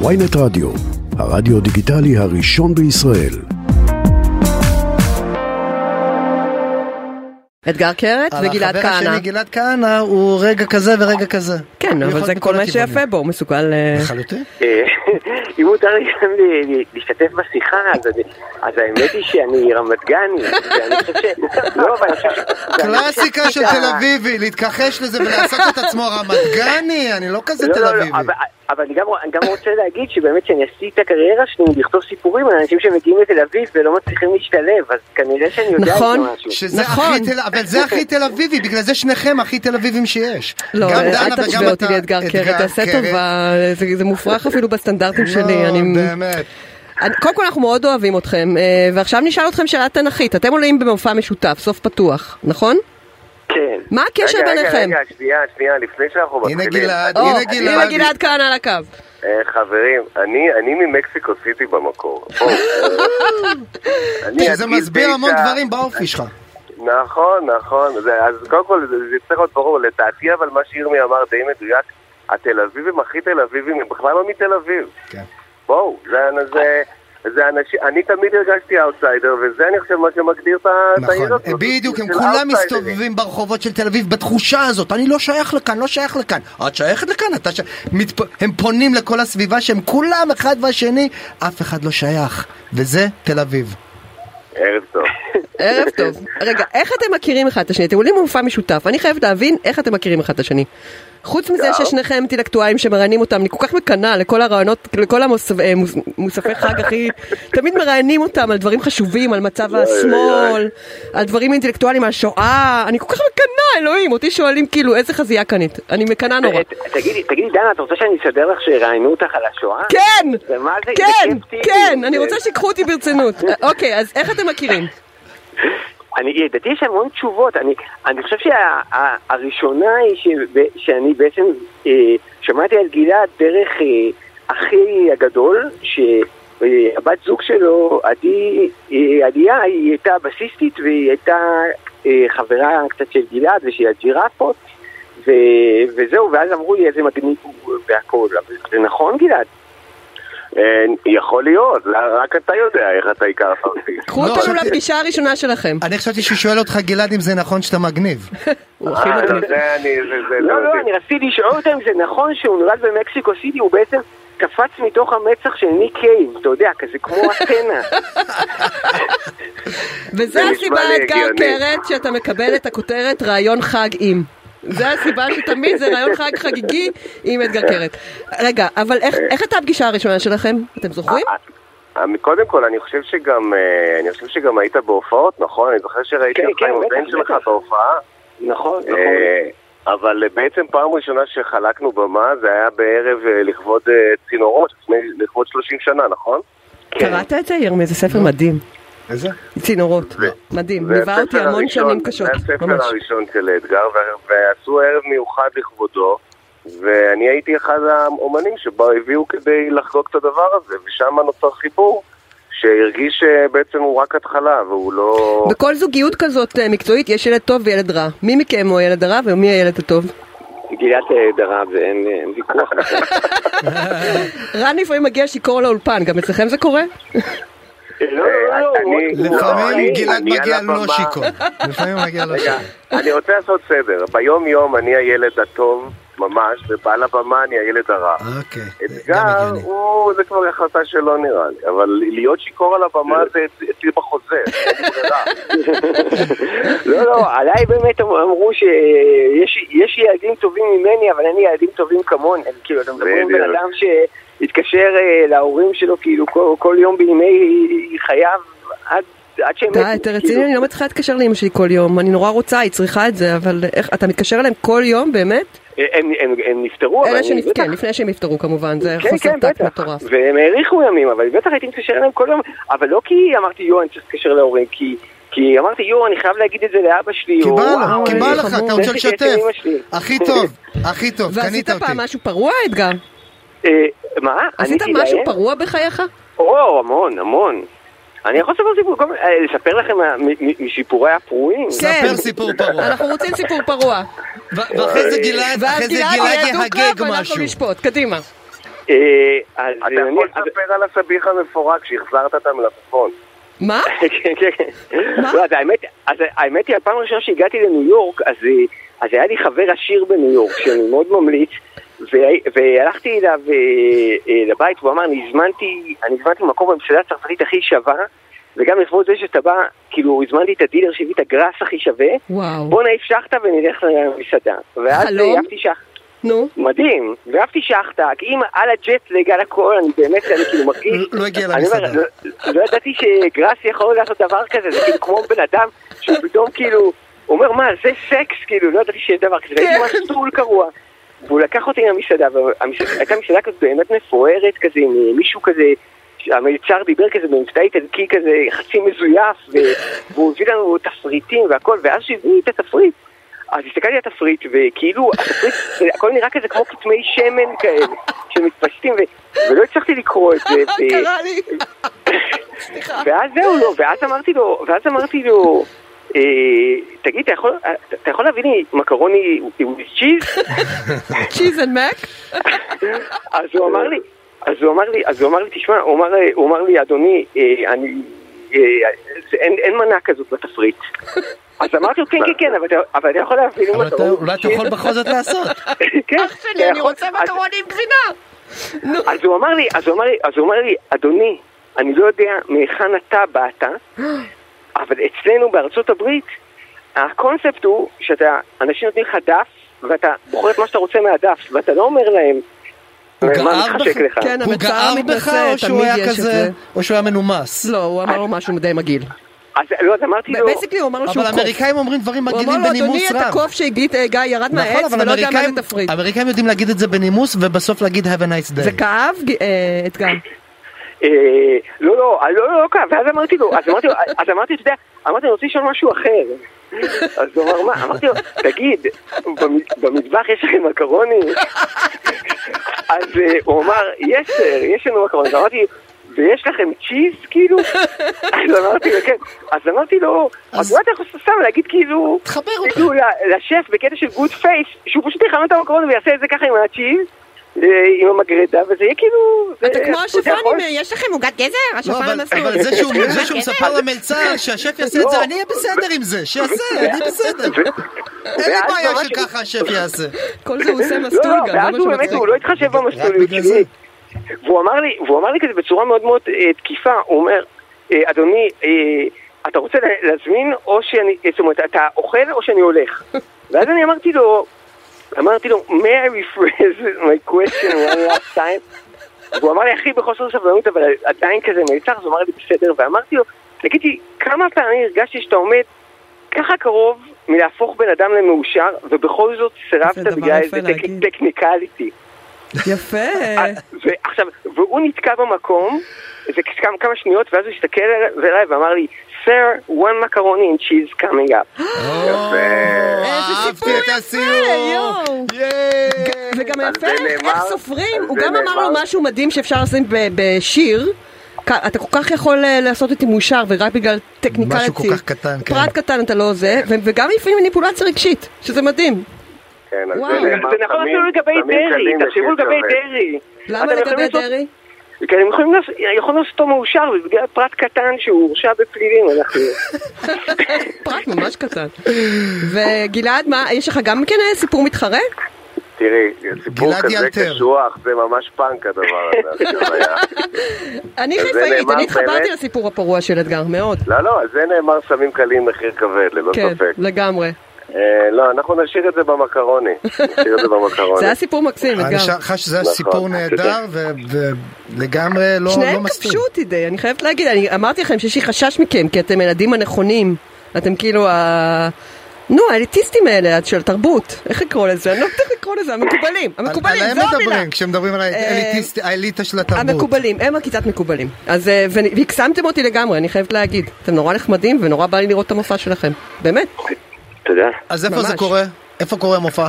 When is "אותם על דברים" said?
108.22-108.80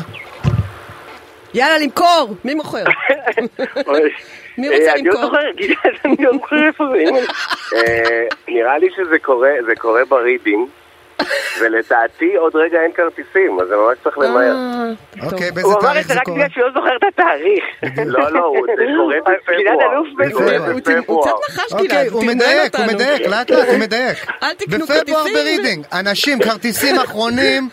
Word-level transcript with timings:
יאללה, 1.53 1.77
למכור! 1.77 2.35
מי 2.45 2.53
מוכר? 2.53 2.83
מי 4.57 4.69
רוצה 4.69 4.87
אה, 4.87 4.93
אני 4.93 5.03
לא 5.03 5.13
למכור? 5.13 5.39
אני 6.05 6.15
לא 6.19 6.31
זוכר 6.33 6.67
איפה 6.67 6.83
זה. 6.91 7.03
אה, 7.77 8.27
נראה 8.47 8.77
לי 8.77 8.87
שזה 8.95 9.19
קורה, 9.19 9.49
זה 9.65 9.75
קורה 9.75 10.05
ברידינג. 10.05 10.67
ולדעתי 11.61 12.35
עוד 12.35 12.55
רגע 12.55 12.81
אין 12.81 12.91
כרטיסים, 12.95 13.59
אז 13.61 13.71
אני 13.71 13.79
ממש 13.79 13.97
צריך 14.03 14.17
למהר. 14.17 14.55
אה, 14.55 14.91
טוב. 15.21 15.33
אוקיי, 15.33 15.51
באיזה 15.51 15.67
הוא 15.69 15.79
אמר 15.79 15.81
את 15.81 15.93
תאריך 15.93 16.07
זה 16.07 16.13
זה 16.13 16.19
רק 16.19 16.25
קורה? 16.25 16.37
בגלל 16.37 16.49
שהוא 16.53 16.63
לא 16.63 16.71
זוכר 16.73 16.95
את 16.97 17.03
התאריך. 17.13 17.63
לא, 18.05 18.31
לא, 18.31 18.45
הוא- 18.45 18.67
זה 18.77 18.83
קורה 18.97 19.15
גלעד 19.63 19.77
בפברואר. 19.77 20.03
זה. 20.27 20.33
קורה 20.33 20.57
הוא 20.57 20.79
בפברואר. 20.79 21.23
קצת 21.27 21.49
נחש 21.49 21.73
אוקיי, 21.73 21.87
גלעד, 21.87 22.07
הוא 22.07 22.23
מדייק, 22.25 22.75
הוא. 22.75 22.85
מדייק, 22.85 23.21
לאט 23.27 23.51
לאט 23.51 23.67
הוא 23.67 23.77
מדייק. 23.77 24.17
אל 24.43 24.53
תקנו 24.53 24.85
בפברואר 24.85 25.03
כרטיסים. 25.03 25.33
ברידינג, 25.33 25.85
אנשים, 25.93 26.39
כרטיסים 26.39 26.95
אחרונים, 26.99 27.69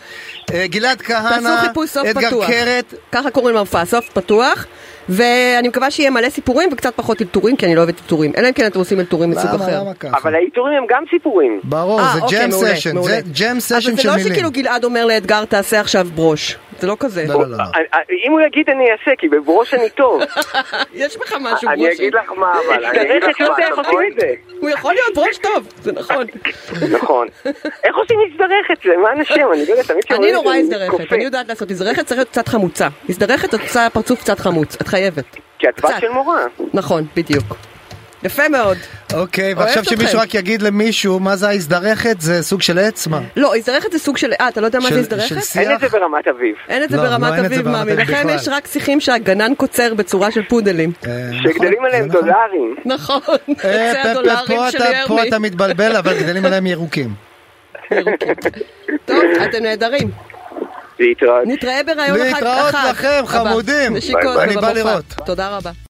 אה, 0.53 0.65
גלעד 0.67 1.01
כהנא, 1.01 1.61
אתגר 2.09 2.27
פתוח. 2.29 2.47
קרת, 2.47 2.93
ככה 3.11 3.31
קוראים 3.31 3.55
למופע, 3.55 3.85
סוף 3.85 4.09
פתוח. 4.09 4.65
ואני 5.09 5.67
מקווה 5.67 5.91
שיהיה 5.91 6.09
מלא 6.09 6.29
סיפורים 6.29 6.69
וקצת 6.73 6.93
פחות 6.95 7.21
אלתורים, 7.21 7.55
כי 7.55 7.65
אני 7.65 7.75
לא 7.75 7.81
אוהבת 7.81 8.01
אלתורים. 8.03 8.31
אלא 8.37 8.47
אם 8.47 8.53
כן 8.53 8.65
אתם 8.65 8.79
עושים 8.79 8.99
אלתורים 8.99 9.29
מסוג 9.29 9.51
למה, 9.53 9.65
אחר. 9.65 9.79
למה 9.81 9.93
ככה? 9.93 10.17
אבל 10.17 10.35
האלתורים 10.35 10.73
הם 10.77 10.83
גם 10.89 11.03
סיפורים. 11.09 11.59
ברור, 11.63 11.99
אה, 11.99 12.11
זה 12.13 12.21
אוקיי, 12.21 12.39
jam 12.39 12.49
מעולה, 12.49 12.75
session. 12.75 13.01
זה 13.01 13.19
jam 13.39 13.59
session 13.59 13.79
של 13.81 13.89
אבל 13.91 13.97
זה 14.01 14.07
לא 14.07 14.15
מילים. 14.15 14.31
שכאילו 14.33 14.51
גלעד 14.51 14.83
אומר 14.83 15.05
לאתגר 15.05 15.45
תעשה 15.45 15.79
עכשיו 15.79 16.07
ברוש. 16.15 16.57
זה 16.79 16.87
לא 16.87 16.97
כזה. 16.99 17.25
לא, 17.27 17.33
לא, 17.33 17.41
לא. 17.49 17.57
לא. 17.57 17.63
אה, 17.63 17.79
אה, 17.93 17.99
אם 18.27 18.31
הוא 18.31 18.41
יגיד 18.41 18.69
אני 18.69 18.83
אעשה, 18.91 19.11
כי 19.17 19.27
בברוש 19.29 19.73
אני 19.73 19.89
טוב. 19.89 20.21
יש 20.93 21.17
בך 21.17 21.33
משהו 21.41 21.69
אני 21.69 21.77
ברושי. 21.83 21.95
אגיד 22.01 22.13
לך 22.15 22.31
מה, 22.37 22.53
אבל 22.67 22.85
אני 22.85 23.01
אגיד 23.01 23.23
לך 23.23 23.41
איך 23.59 23.77
מה, 23.77 23.83
עושים 23.83 23.99
את 24.11 24.19
זה. 24.19 24.32
טוב, 25.53 25.67
זה 25.81 25.91
נכון. 25.91 26.25
נכון. 26.91 27.27
איך 27.83 27.95
עושים 27.95 28.17
מזדרכת? 28.27 28.85
למען 28.85 29.21
השם, 29.21 29.47
אני 29.53 29.65
לא 29.65 29.71
יודע, 29.71 29.83
תמיד 29.83 30.03
אני 30.09 30.31
כשאומרים 30.31 30.65
את 30.65 30.71
נורא 30.73 30.89
קופץ. 30.89 31.11
אני 31.11 31.23
יודעת 31.23 31.47
לעשות 31.47 31.71
הזדרכת, 31.71 32.05
צריך 32.05 32.17
להיות 32.17 32.29
קצת 32.29 32.47
חמוצה. 32.47 32.87
הזדרכת 33.09 33.53
את 33.53 33.61
עושה 33.61 33.87
פרצוף 33.93 34.19
קצת 34.19 34.39
חמוץ, 34.39 34.75
את 34.81 34.87
חייבת. 34.87 35.35
כי 35.59 35.69
את 35.69 35.85
בת. 35.85 35.93
של 35.99 36.09
מורה. 36.09 36.45
נכון, 36.73 37.05
בדיוק. 37.15 37.72
יפה 38.23 38.49
מאוד. 38.49 38.77
אוקיי, 39.13 39.53
ועכשיו 39.53 39.83
שמישהו. 39.83 40.19
רק 40.19 40.33
יגיד 40.33 40.61
למישהו 40.61 41.19
מה 41.19 41.35
זה 41.35 41.47
ההזדרכת, 41.47 42.21
זה 42.21 42.43
סוג 42.43 42.61
של 42.61 42.79
אצבע. 42.79 43.19
לא, 43.35 43.55
הזדרכת 43.55 43.91
זה 43.91 43.99
סוג 43.99 44.17
של... 44.17 44.33
אה, 44.41 44.47
אתה 44.47 44.61
לא 44.61 44.65
יודע 44.65 44.79
מה 44.79 44.83
זה 44.89 44.95
של 44.95 44.99
הזדרכת? 44.99 45.43
שיח? 45.43 45.57
אין 45.61 45.71
את 45.75 45.79
זה 45.79 45.87
ברמת 45.89 46.27
אביב. 46.27 46.55
אין 46.69 46.83
את 46.83 46.89
זה 46.89 46.97
לא, 46.97 47.03
לא, 47.03 47.09
ברמת 47.09 47.39
אביב, 47.45 47.67
מאמי. 47.69 47.95
לכן. 47.95 48.27
יש 48.35 48.47
רק 48.47 48.67
שיחים 48.67 48.99
שהגנן 48.99 49.55
קוצר 49.55 49.93
בצורה 49.93 50.31
של 50.31 50.43
פודלים. 50.43 50.91
אה, 51.07 51.11
שגדלים 51.43 51.73
נכון, 51.73 51.85
עליהם 51.85 52.09
זה 52.09 52.17
נכון. 52.17 52.29
דולרים. 52.29 52.75
נכון, 52.85 53.19
אה, 53.65 53.91
זה 53.93 53.99
פה- 54.03 54.09
הדולרים 54.09 54.71
של 54.71 54.77
אתה- 54.77 54.85
פה 55.07 55.13
ירמי. 55.13 55.27
אתה 55.27 55.39
מתבלבל, 55.39 55.95
אבל 55.95 56.13
גדלים 56.19 56.45
עליהם 56.45 56.67
ירוקים. 56.67 57.13
טוב, 59.05 59.17
אתם 59.49 59.63
נהדרים. 59.63 60.11
להתראות. 60.99 61.43
נתראה 61.45 61.81
ברעיון 61.85 62.17
אחד. 62.21 62.43
להתראות 62.43 62.73
לכם. 62.89 63.21
חמודים. 63.25 63.95
אני 64.39 64.55
בא. 64.55 64.71
לראות. 64.73 65.05
תודה 65.25 65.57
רבה. 65.57 65.71